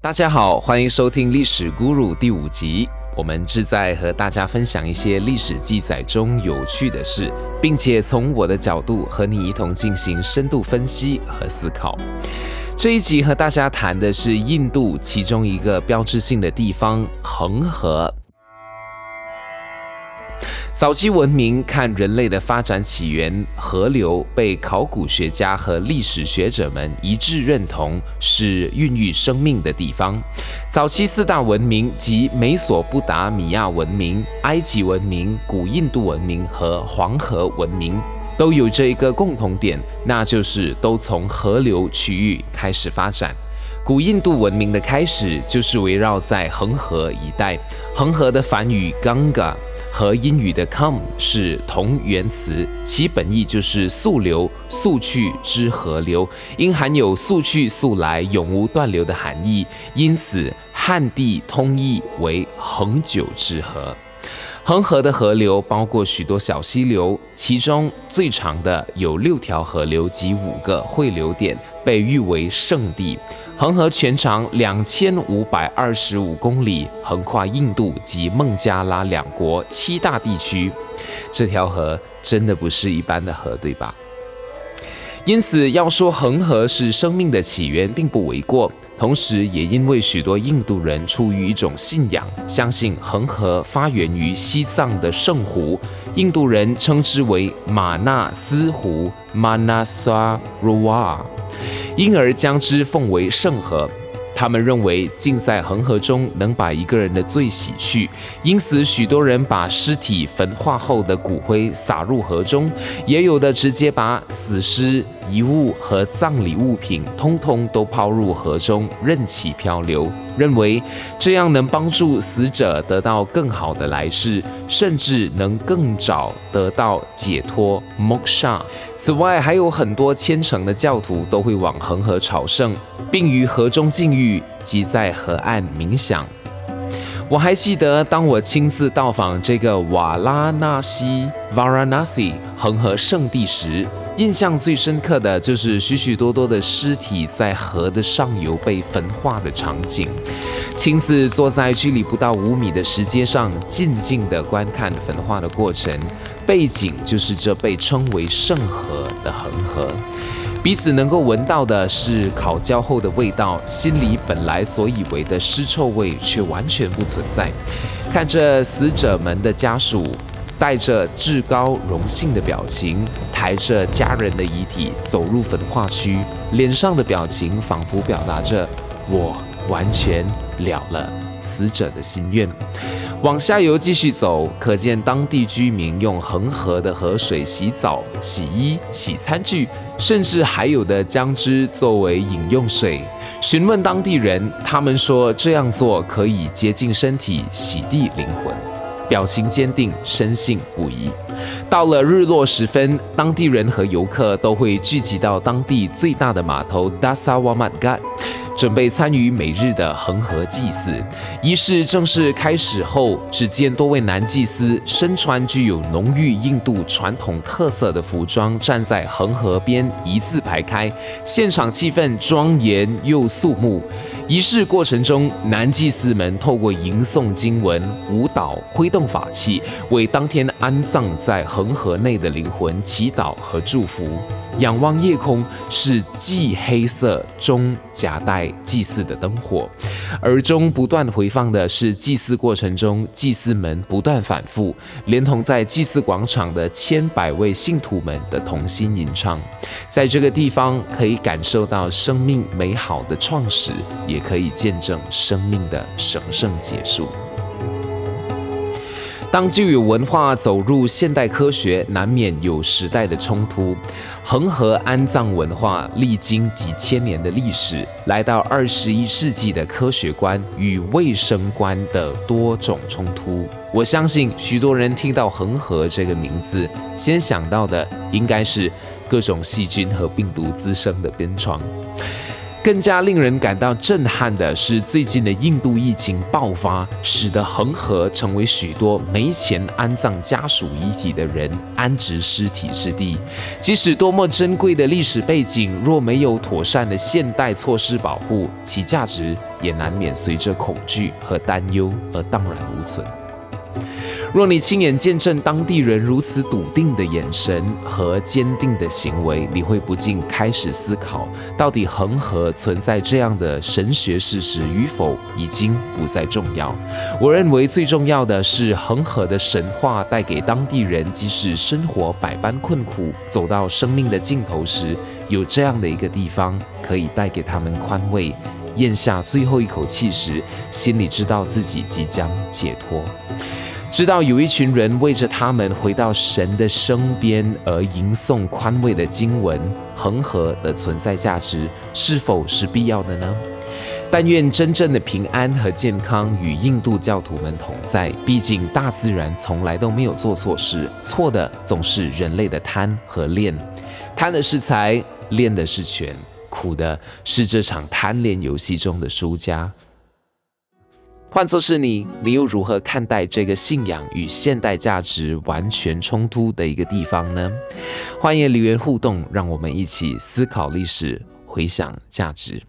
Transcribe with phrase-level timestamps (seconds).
[0.00, 2.88] 大家好，欢迎收听《历史 Guru》第五集。
[3.16, 11.98] 我们志在和大家分享一些历史记载中有趣的事，并且从我的角度和你一同进行深度分析和思考。
[12.76, 18.14] 这一集和大家谈的是印度其中一个标志性的地方——恒河。
[20.78, 30.16] 早期文明看人类的发展起源，河流被考古学家和历史学者们一致认同是孕育生命的地方。
[30.70, 38.00] 早期四大文明即美索不达米亚文明、埃及文明、古印度文明和黄河文明，
[38.38, 43.34] 都有着一个共同点，那就是都从河流区域开始发展。
[43.84, 47.58] 古印度文明的开始就是围绕在恒河一带，
[47.96, 49.54] 恒河的梵语 Ganga。
[49.90, 63.96] 和英语的 come 是同源词，其本意就是速流、速去之河流，因含有速去速来、永无断流的含义，因此汉地通译为恒久之河。
[64.62, 73.18] 恒河的河流包括许多小溪流，其中最长的有六条河流及五个汇流点，被誉为圣地。
[73.58, 80.70] 恒河全长两千五百二十五公里，横跨印度及孟加拉两国七大地区。
[81.32, 83.92] 这条河真的不是一般的河，对吧？
[85.24, 88.70] 因此，要说恒河是生命的起源，并不为过。
[88.96, 95.76] 同时，也因为许多印度人出于一种信仰，相信恒河发源于西藏的圣湖，
[96.14, 101.18] 印度人称之为马纳斯湖 （Manasarova）。
[101.98, 103.90] 因而将之奉为圣河。
[104.32, 108.08] 他们认为浸在恒河中能把一个人的罪洗去，
[108.44, 112.70] 因此许多人把尸体焚化后的骨灰撒入河中，
[113.04, 115.04] 也有的直接把死尸。
[115.28, 120.82] 遗物和葬礼物品通通都抛入河中，任其漂流，认为
[121.18, 128.60] 这样能帮助死者得到更好的来世，甚至能更早得到解脱 （moksha）。
[128.96, 132.74] 此外，还有很多虔诚的教徒都会往恒河朝圣，
[133.10, 136.24] 并于河中禁欲及在河岸冥想。
[137.28, 143.86] 我还记得，当我亲自到访这个瓦拉纳西 （Varanasi） 恒河圣地时，
[144.18, 150.10] 印象最深刻的就是许许多多的尸体在河的上游被焚化的场景。
[150.74, 155.96] 亲自坐在距离不到五米的石阶上，静静地观看焚化的过程，
[156.44, 159.88] 背景就是这被称为圣河的恒河。
[160.64, 167.48] 彼此能够闻到的是烤焦后的味道，心里本来所以为的尸臭味却完全不存在。
[168.12, 170.04] 看着死者们的家属。
[170.58, 176.18] 带着至高荣幸的表情，抬着家人的遗体走入焚化区，
[176.52, 178.68] 脸上的表情仿佛表达着
[179.08, 179.36] “我
[179.68, 180.24] 完全
[180.58, 182.48] 了了死者的心愿”。
[183.22, 193.00] 往下游继续走，可见当地居民用恒河的河水洗澡、洗衣、洗餐具，甚至还有的将之作为饮用水。
[193.40, 198.77] 询问当地人，他们说这样做可以洁净身体、洗涤灵魂。
[199.08, 201.10] 表情坚定，深信不疑。
[201.70, 207.98] 到了日落时分，当地人和游客都会聚集到当地最大的码头 Dasawamadgat。
[208.56, 210.92] 准备参与每日的恒河祭祀
[211.40, 220.92] 仪式正式开始后，只见多位男祭司身穿具有浓郁印度传统特色的服装，站在恒河边一字排开，
[221.24, 223.80] 现场气氛庄严又肃穆。
[224.28, 234.06] 仪式过程中，男祭司们透过吟诵经文、舞蹈、挥动法器，为当天安葬在恒河内的灵魂祈祷和祝福。
[234.58, 239.70] 仰望夜空，是祭黑色中夹带祭祀的灯火，
[240.20, 244.74] 而中不断回放的是祭祀过程中祭司们不断反复，
[245.06, 249.40] 连同在祭祀广场的千百位信徒们的同心吟唱。
[249.88, 253.70] 在这个地方，可以感受到生命美好的创始，
[254.18, 257.08] 也可以见证生命的神圣结束。
[259.30, 263.76] 当旧有文化走入现代科学，难免有时代的冲突。
[264.24, 273.46] 恒河安葬文化历经几千年的历史，来到二十一世纪的科学观与卫生观的多种冲突。
[273.72, 278.72] 我相信许多人听到恒河这个名字，先想到的应该是
[279.10, 281.60] 各种细菌和病毒滋生的边床。
[282.68, 293.16] 更加令人感到震撼的是，最近的印度疫情爆发，使得恒河成为许多没钱安葬家属遗体的人安置尸体之地。
[293.58, 303.02] 即使多么珍贵的历史背景，若没有妥善的现代措施保护，其价值也难免随着恐惧和担忧而荡然无存。
[304.34, 311.26] 若你亲眼见证当地人如此笃定的眼神和坚定的行为，你会不禁开始思考：
[311.56, 316.74] 到底恒河存在这样的神学事实与否，已经不再重要。
[317.20, 324.94] 我认为最重要的是，恒河的神话带给当地人，即使生活百般困苦，走到生命的尽头时，
[325.28, 328.34] 有这样的一个地方可以带给他们宽慰。
[328.78, 333.04] 咽下最后一口气时，心里知道自己即将解脱。
[333.90, 339.58] 知道有一群人为着他们回到神的身边而吟诵宽慰的经文，
[339.96, 343.34] 恒河的存在价值是否是必要的呢？
[344.10, 348.10] 但愿真正的平安和健康与印度教徒们同在。
[348.24, 353.54] 毕竟大自然从来都没有做错事，错的总是人类的贪和恋。
[354.16, 356.16] 贪的是财，恋的是权，
[356.48, 359.72] 苦的是这场贪恋游戏中的输家。
[361.30, 367.52] 换作是你，你又如何看待这个信仰与现代价值完全冲突的一个地方呢？
[368.18, 372.62] 欢迎留言互动，让我们一起思考历史，回想价值。